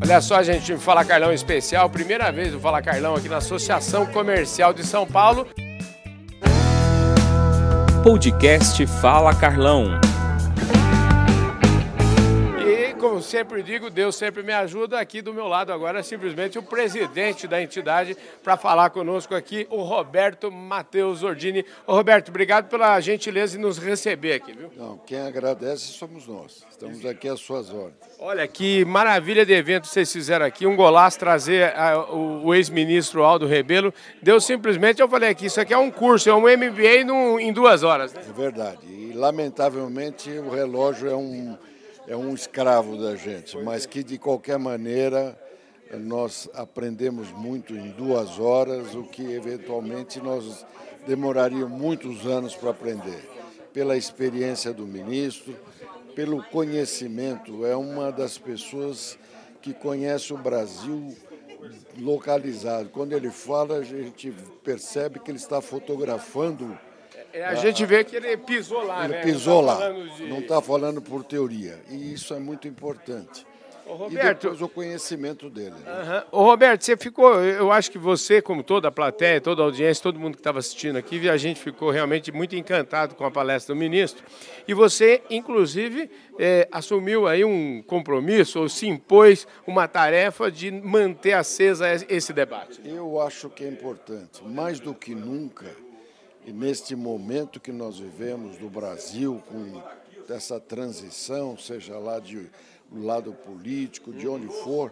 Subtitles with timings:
[0.00, 4.72] Olha só, gente, Fala Carlão especial, primeira vez do Fala Carlão aqui na Associação Comercial
[4.72, 5.46] de São Paulo.
[8.04, 10.00] Podcast Fala Carlão
[12.98, 14.98] como sempre digo, Deus sempre me ajuda.
[14.98, 19.82] Aqui do meu lado agora, simplesmente o presidente da entidade para falar conosco aqui, o
[19.82, 21.64] Roberto Matheus Ordini.
[21.86, 24.70] Ô, Roberto, obrigado pela gentileza de nos receber aqui, viu?
[24.76, 26.66] Não, quem agradece somos nós.
[26.68, 27.94] Estamos aqui às suas ordens.
[28.18, 30.66] Olha, que maravilha de evento vocês fizeram aqui.
[30.66, 33.94] Um golaço trazer a, o, o ex-ministro Aldo Rebelo.
[34.20, 37.84] Deu simplesmente, eu falei aqui, isso aqui é um curso, é um MBA em duas
[37.84, 38.12] horas.
[38.12, 38.22] Né?
[38.28, 38.80] É verdade.
[38.88, 41.56] E, lamentavelmente, o relógio é um
[42.08, 45.38] é um escravo da gente, mas que de qualquer maneira
[46.00, 50.64] nós aprendemos muito em duas horas, o que eventualmente nós
[51.06, 53.28] demoraríamos muitos anos para aprender.
[53.74, 55.54] Pela experiência do ministro,
[56.14, 59.18] pelo conhecimento, é uma das pessoas
[59.60, 61.14] que conhece o Brasil
[61.98, 62.88] localizado.
[62.88, 64.32] Quando ele fala, a gente
[64.64, 66.78] percebe que ele está fotografando
[67.32, 69.22] é, a gente vê que ele pisou lá, ele né?
[69.22, 70.26] pisou não tá lá, de...
[70.26, 71.78] não está falando por teoria.
[71.90, 73.46] E isso é muito importante.
[73.88, 75.70] Ô, Roberto, e depois o conhecimento dele.
[75.70, 76.24] Né?
[76.32, 76.40] Uhum.
[76.40, 80.02] Ô, Roberto, você ficou, eu acho que você, como toda a plateia, toda a audiência,
[80.02, 83.74] todo mundo que estava assistindo aqui, a gente ficou realmente muito encantado com a palestra
[83.74, 84.22] do ministro.
[84.66, 91.32] E você, inclusive, é, assumiu aí um compromisso ou se impôs uma tarefa de manter
[91.32, 92.80] acesa esse debate.
[92.84, 95.87] Eu acho que é importante, mais do que nunca
[96.48, 99.82] e neste momento que nós vivemos do Brasil, com
[100.32, 102.48] essa transição, seja lá de,
[102.90, 104.90] do lado político, de onde for,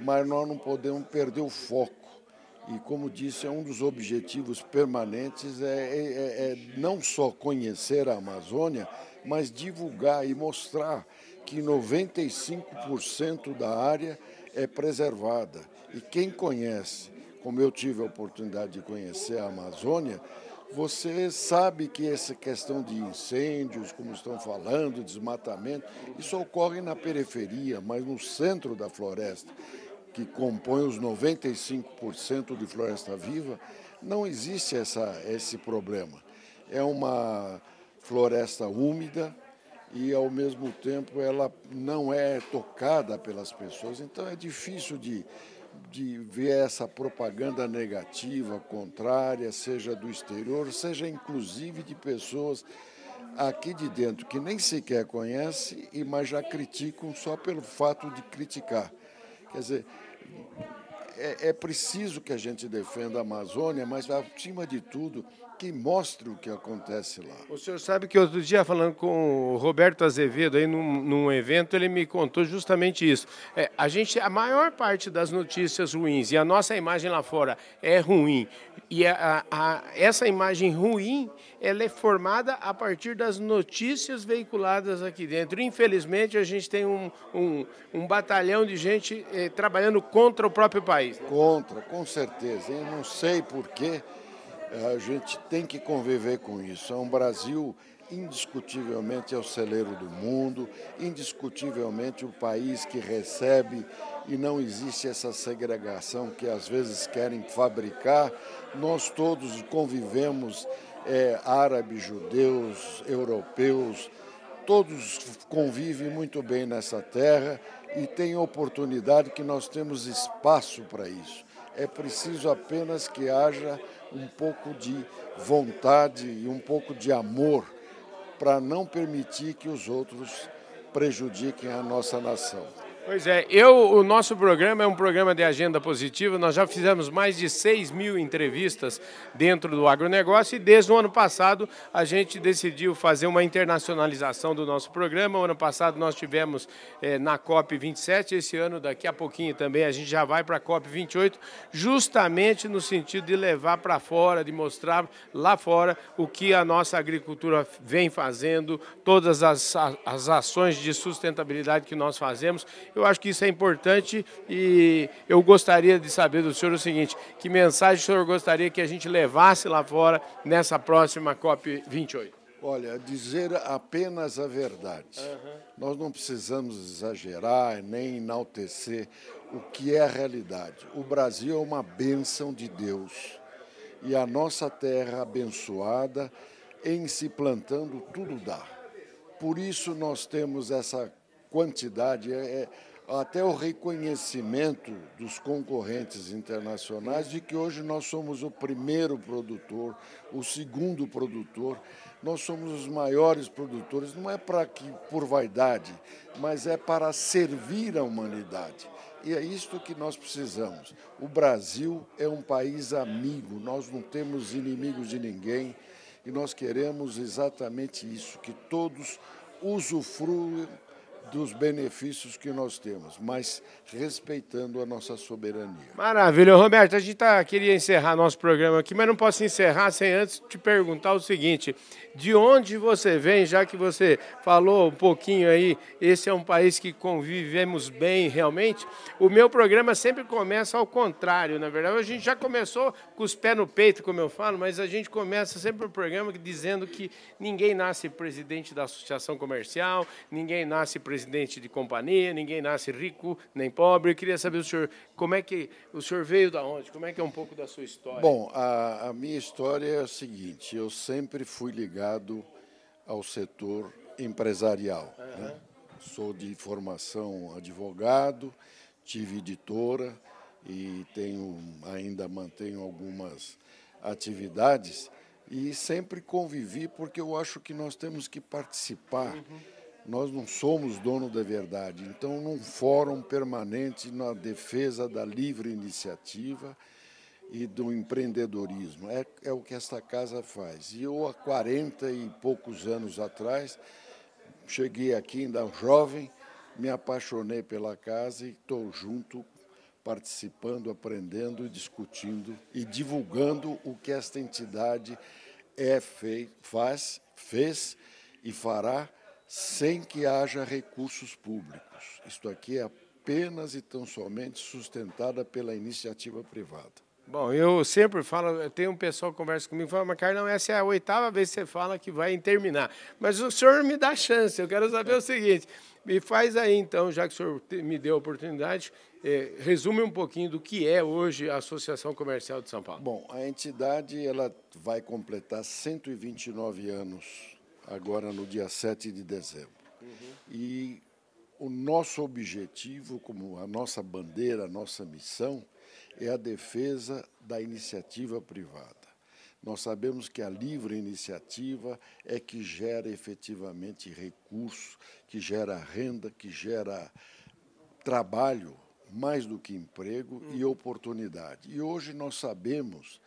[0.00, 1.94] mas nós não podemos perder o foco.
[2.68, 8.06] E, como disse, é um dos objetivos permanentes é, é, é, é não só conhecer
[8.06, 8.86] a Amazônia,
[9.24, 11.06] mas divulgar e mostrar
[11.46, 14.18] que 95% da área
[14.54, 15.62] é preservada.
[15.94, 17.08] E quem conhece,
[17.42, 20.20] como eu tive a oportunidade de conhecer a Amazônia,
[20.72, 25.86] você sabe que essa questão de incêndios, como estão falando, desmatamento,
[26.18, 29.50] isso ocorre na periferia, mas no centro da floresta,
[30.12, 33.58] que compõe os 95% de floresta viva,
[34.02, 36.22] não existe essa, esse problema.
[36.70, 37.60] É uma
[38.00, 39.34] floresta úmida
[39.92, 45.24] e, ao mesmo tempo, ela não é tocada pelas pessoas, então é difícil de
[45.90, 52.64] de ver essa propaganda negativa, contrária, seja do exterior, seja inclusive de pessoas
[53.36, 58.92] aqui de dentro que nem sequer conhecem, mas já criticam só pelo fato de criticar.
[59.52, 59.86] Quer dizer,
[61.16, 65.24] é, é preciso que a gente defenda a Amazônia, mas acima de tudo
[65.58, 67.34] que mostre o que acontece lá.
[67.50, 71.74] O senhor sabe que outro dia, falando com o Roberto Azevedo, aí num, num evento,
[71.74, 73.26] ele me contou justamente isso.
[73.56, 77.58] É, a gente, a maior parte das notícias ruins, e a nossa imagem lá fora
[77.82, 78.46] é ruim,
[78.88, 81.28] e a, a, essa imagem ruim,
[81.60, 85.60] ela é formada a partir das notícias veiculadas aqui dentro.
[85.60, 90.80] Infelizmente, a gente tem um, um, um batalhão de gente eh, trabalhando contra o próprio
[90.80, 91.18] país.
[91.18, 91.26] Né?
[91.28, 92.70] Contra, com certeza.
[92.70, 94.02] Eu não sei porquê
[94.72, 96.92] a gente tem que conviver com isso.
[96.92, 97.74] É um Brasil
[98.10, 100.68] indiscutivelmente é o celeiro do mundo,
[100.98, 103.84] indiscutivelmente o país que recebe
[104.26, 108.32] e não existe essa segregação que às vezes querem fabricar.
[108.74, 110.66] Nós todos convivemos,
[111.06, 114.10] é, árabes, judeus, europeus,
[114.66, 115.18] todos
[115.48, 117.60] convivem muito bem nessa terra
[117.96, 121.44] e têm oportunidade que nós temos espaço para isso.
[121.76, 123.80] É preciso apenas que haja
[124.12, 125.04] um pouco de
[125.36, 127.64] vontade e um pouco de amor
[128.38, 130.48] para não permitir que os outros
[130.92, 132.66] prejudiquem a nossa nação.
[133.08, 136.36] Pois é, eu, o nosso programa é um programa de agenda positiva.
[136.36, 139.00] Nós já fizemos mais de 6 mil entrevistas
[139.34, 144.66] dentro do agronegócio e desde o ano passado a gente decidiu fazer uma internacionalização do
[144.66, 145.38] nosso programa.
[145.38, 146.68] O ano passado nós tivemos
[147.00, 150.58] eh, na COP 27, esse ano, daqui a pouquinho também, a gente já vai para
[150.58, 151.40] a COP 28,
[151.72, 156.98] justamente no sentido de levar para fora, de mostrar lá fora o que a nossa
[156.98, 162.66] agricultura vem fazendo, todas as, as ações de sustentabilidade que nós fazemos.
[162.98, 167.16] Eu acho que isso é importante e eu gostaria de saber do senhor o seguinte:
[167.38, 172.32] que mensagem o senhor gostaria que a gente levasse lá fora nessa próxima COP28?
[172.60, 175.20] Olha, dizer apenas a verdade.
[175.20, 175.60] Uhum.
[175.78, 179.06] Nós não precisamos exagerar nem enaltecer
[179.52, 180.84] o que é a realidade.
[180.92, 183.38] O Brasil é uma bênção de Deus.
[184.02, 186.32] E a nossa terra abençoada,
[186.84, 188.66] em se plantando, tudo dá.
[189.38, 191.12] Por isso nós temos essa
[191.50, 192.32] quantidade.
[192.32, 192.68] É, é
[193.08, 199.96] até o reconhecimento dos concorrentes internacionais de que hoje nós somos o primeiro produtor,
[200.30, 201.80] o segundo produtor,
[202.22, 205.94] nós somos os maiores produtores, não é para que por vaidade,
[206.38, 208.88] mas é para servir a humanidade.
[209.24, 210.94] E é isto que nós precisamos.
[211.18, 215.74] O Brasil é um país amigo, nós não temos inimigos de ninguém
[216.26, 219.18] e nós queremos exatamente isso, que todos
[219.62, 220.68] usufruam
[221.30, 225.88] dos benefícios que nós temos, mas respeitando a nossa soberania.
[225.94, 226.54] Maravilha.
[226.54, 230.42] Roberto, a gente tá, queria encerrar nosso programa aqui, mas não posso encerrar sem antes
[230.48, 231.74] te perguntar o seguinte:
[232.14, 236.78] de onde você vem, já que você falou um pouquinho aí, esse é um país
[236.78, 238.86] que convivemos bem realmente.
[239.18, 241.98] O meu programa sempre começa ao contrário, na verdade.
[241.98, 245.08] A gente já começou com os pés no peito, como eu falo, mas a gente
[245.08, 251.17] começa sempre o programa dizendo que ninguém nasce presidente da associação comercial, ninguém nasce presidente
[251.18, 254.12] presidente de companhia, ninguém nasce rico nem pobre.
[254.12, 256.92] Eu queria saber o senhor, como é que o senhor veio da onde?
[256.92, 258.20] Como é que é um pouco da sua história?
[258.20, 262.44] Bom, a, a minha história é a seguinte: eu sempre fui ligado
[263.04, 265.12] ao setor empresarial.
[265.18, 265.42] Uhum.
[265.42, 265.54] Né?
[266.00, 268.54] Sou de formação advogado,
[269.04, 270.14] tive editora
[270.64, 273.58] e tenho ainda mantenho algumas
[274.00, 275.10] atividades
[275.50, 279.34] e sempre convivi porque eu acho que nós temos que participar.
[279.34, 279.77] Uhum
[280.08, 282.02] nós não somos dono da verdade.
[282.02, 286.74] Então, num fórum permanente na defesa da livre iniciativa
[287.50, 289.10] e do empreendedorismo.
[289.10, 290.94] É, é o que esta casa faz.
[290.94, 293.78] E eu, há 40 e poucos anos atrás,
[294.66, 296.30] cheguei aqui ainda jovem,
[296.78, 299.44] me apaixonei pela casa e estou junto,
[300.02, 305.18] participando, aprendendo, discutindo e divulgando o que esta entidade
[305.76, 307.94] é, fez, faz, fez
[308.42, 309.06] e fará
[309.48, 312.20] sem que haja recursos públicos.
[312.26, 316.92] Isto aqui é apenas e tão somente sustentada pela iniciativa privada.
[317.26, 320.72] Bom, eu sempre falo, tem um pessoal que conversa comigo e fala, mas Carlão, essa
[320.72, 322.90] é a oitava vez que você fala que vai terminar.
[323.20, 325.66] Mas o senhor me dá chance, eu quero saber o seguinte,
[326.06, 328.90] me faz aí então, já que o senhor me deu a oportunidade,
[329.22, 333.02] é, resume um pouquinho do que é hoje a Associação Comercial de São Paulo.
[333.02, 337.57] Bom, a entidade ela vai completar 129 anos
[337.88, 339.70] agora no dia 7 de dezembro.
[340.00, 340.32] Uhum.
[340.50, 341.02] E
[341.58, 345.64] o nosso objetivo, como a nossa bandeira, a nossa missão,
[346.20, 348.96] é a defesa da iniciativa privada.
[349.62, 354.96] Nós sabemos que a livre iniciativa é que gera efetivamente recursos,
[355.26, 357.10] que gera renda, que gera
[358.04, 358.76] trabalho,
[359.10, 360.56] mais do que emprego uhum.
[360.56, 361.70] e oportunidade.
[361.70, 363.20] E hoje nós sabemos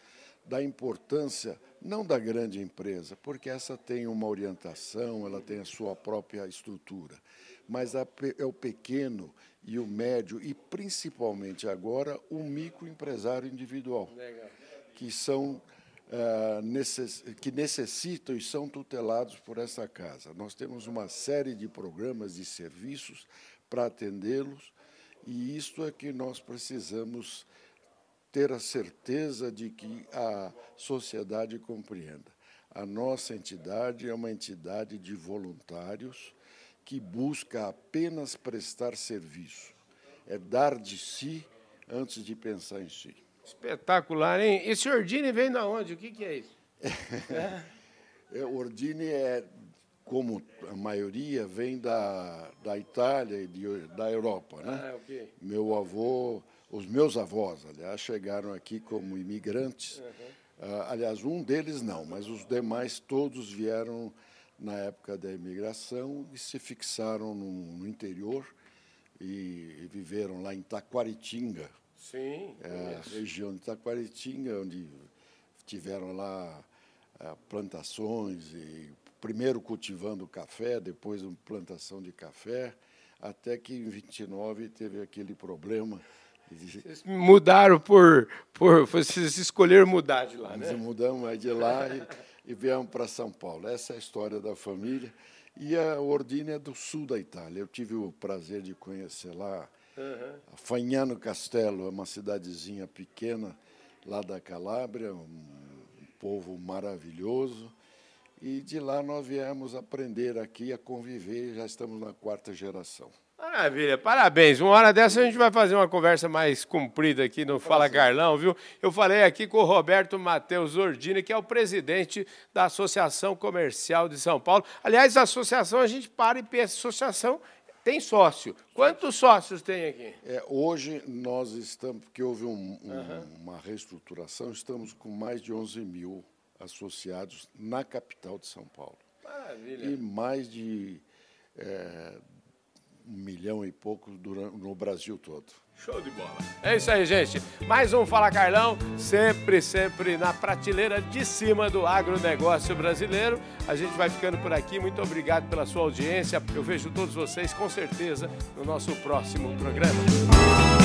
[0.46, 5.95] da importância não da grande empresa, porque essa tem uma orientação, ela tem a sua
[5.95, 7.16] própria estrutura,
[7.68, 9.33] mas é o pequeno
[9.63, 14.50] e o médio e principalmente agora o microempresário individual, Legal.
[14.95, 15.62] que são
[16.12, 20.34] uh, necess, que necessitam e são tutelados por essa casa.
[20.34, 23.27] Nós temos uma série de programas e serviços
[23.69, 24.72] para atendê-los
[25.25, 27.45] e isto é que nós precisamos
[28.31, 32.31] ter a certeza de que a sociedade compreenda.
[32.74, 36.33] A nossa entidade é uma entidade de voluntários
[36.86, 39.74] que busca apenas prestar serviço,
[40.28, 41.45] é dar de si
[41.89, 43.15] antes de pensar em si.
[43.44, 44.62] Espetacular, hein?
[44.65, 45.94] Esse Ordine vem da onde?
[45.94, 46.58] O que, que é isso?
[48.34, 48.46] é.
[48.46, 49.44] Ordine é,
[50.06, 54.62] como a maioria, vem da, da Itália e de, da Europa.
[54.62, 54.91] Né?
[54.91, 55.34] Ah, okay.
[55.41, 56.41] Meu avô
[56.72, 59.98] os meus avós, aliás, chegaram aqui como imigrantes.
[60.00, 60.70] Uhum.
[60.70, 64.13] Uh, aliás, um deles não, mas os demais todos vieram
[64.58, 68.48] na época da imigração e se fixaram no, no interior
[69.20, 71.70] e, e, viveram lá em Taquaritinga.
[71.98, 72.56] Sim.
[72.62, 74.88] É, região de Taquaritinga, onde
[75.66, 76.63] tiveram lá
[77.20, 82.74] uh, plantações e primeiro cultivando café, depois plantação de café,
[83.20, 86.01] até que em 29 teve aquele problema
[86.55, 88.86] vocês mudaram por, por.
[88.86, 90.72] Vocês escolheram mudar de lá, né?
[90.74, 92.03] Mudamos de lá e,
[92.51, 93.67] e viemos para São Paulo.
[93.67, 95.13] Essa é a história da família.
[95.60, 97.60] E a Ordine é do sul da Itália.
[97.60, 99.67] Eu tive o prazer de conhecer lá.
[99.98, 100.39] Uhum.
[100.55, 103.55] Fagnano Castello é uma cidadezinha pequena
[104.05, 105.27] lá da Calábria, um
[106.20, 107.72] povo maravilhoso.
[108.41, 113.12] E de lá nós viemos aprender aqui a conviver, já estamos na quarta geração.
[113.41, 114.62] Maravilha, parabéns.
[114.62, 118.38] Uma hora dessa a gente vai fazer uma conversa mais comprida aqui no Fala Carlão,
[118.38, 118.55] viu?
[118.79, 124.07] Eu falei aqui com o Roberto Matheus Ordini, que é o presidente da Associação Comercial
[124.07, 124.63] de São Paulo.
[124.83, 127.41] Aliás, a associação, a gente para e pensa, associação
[127.83, 128.55] tem sócio.
[128.75, 130.13] Quantos sócios tem aqui?
[130.24, 133.24] É, hoje nós estamos, porque houve um, um, uhum.
[133.41, 136.24] uma reestruturação, estamos com mais de 11 mil
[136.60, 139.00] associados na capital de São Paulo.
[139.24, 139.86] Maravilha.
[139.86, 141.01] E mais de
[141.57, 142.13] é,
[143.12, 145.46] um milhão e pouco durante, no Brasil todo.
[145.75, 146.38] Show de bola.
[146.62, 147.41] É isso aí, gente.
[147.68, 153.39] Mais um Fala Carlão, sempre, sempre na prateleira de cima do agronegócio brasileiro.
[153.68, 154.80] A gente vai ficando por aqui.
[154.80, 156.41] Muito obrigado pela sua audiência.
[156.53, 160.81] Eu vejo todos vocês, com certeza, no nosso próximo programa.